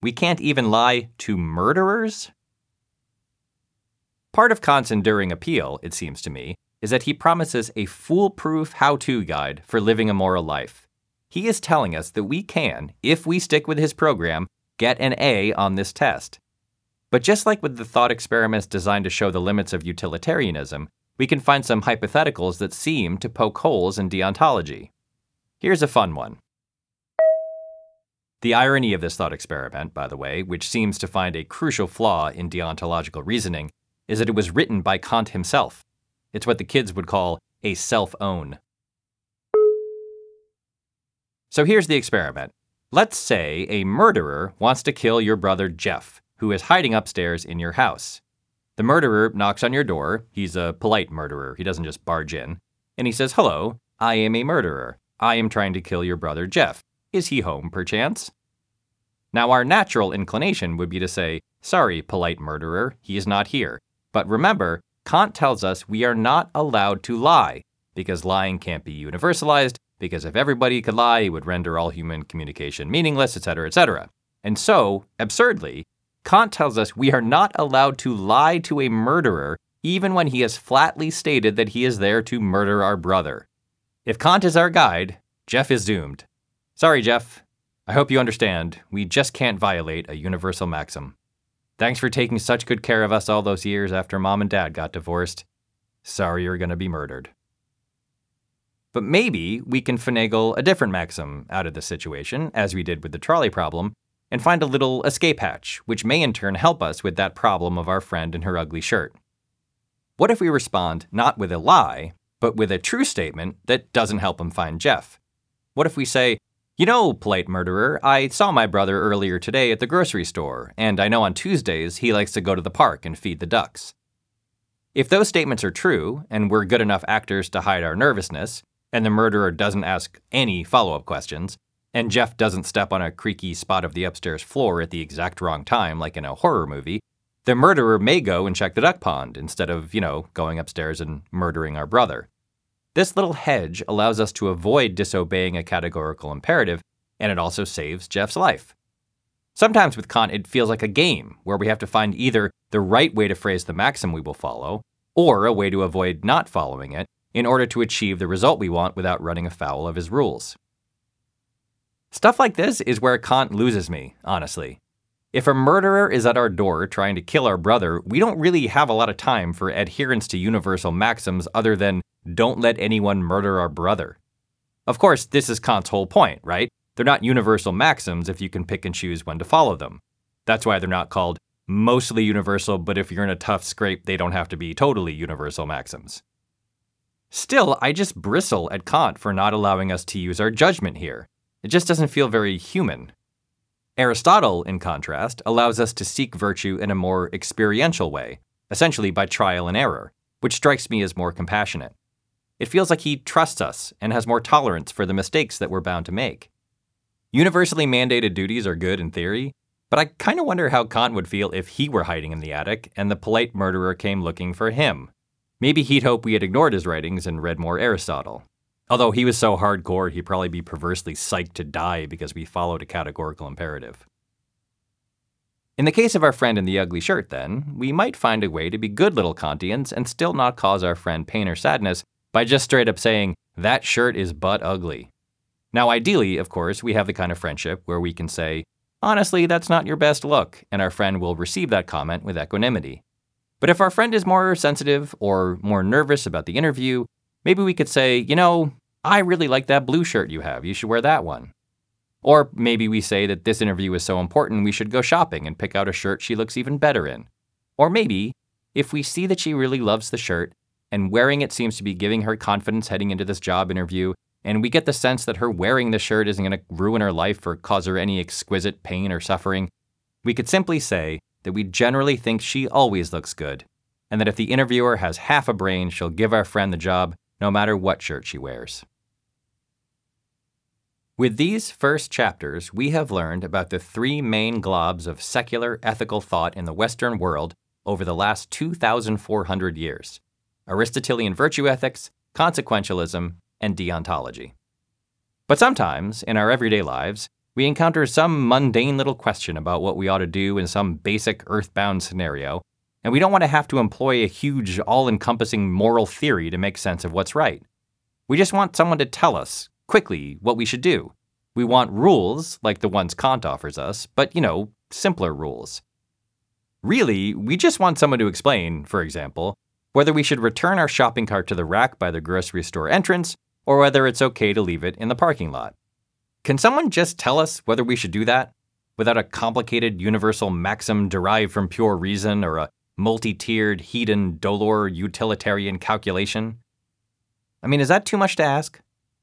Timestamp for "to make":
206.06-206.50, 306.50-306.78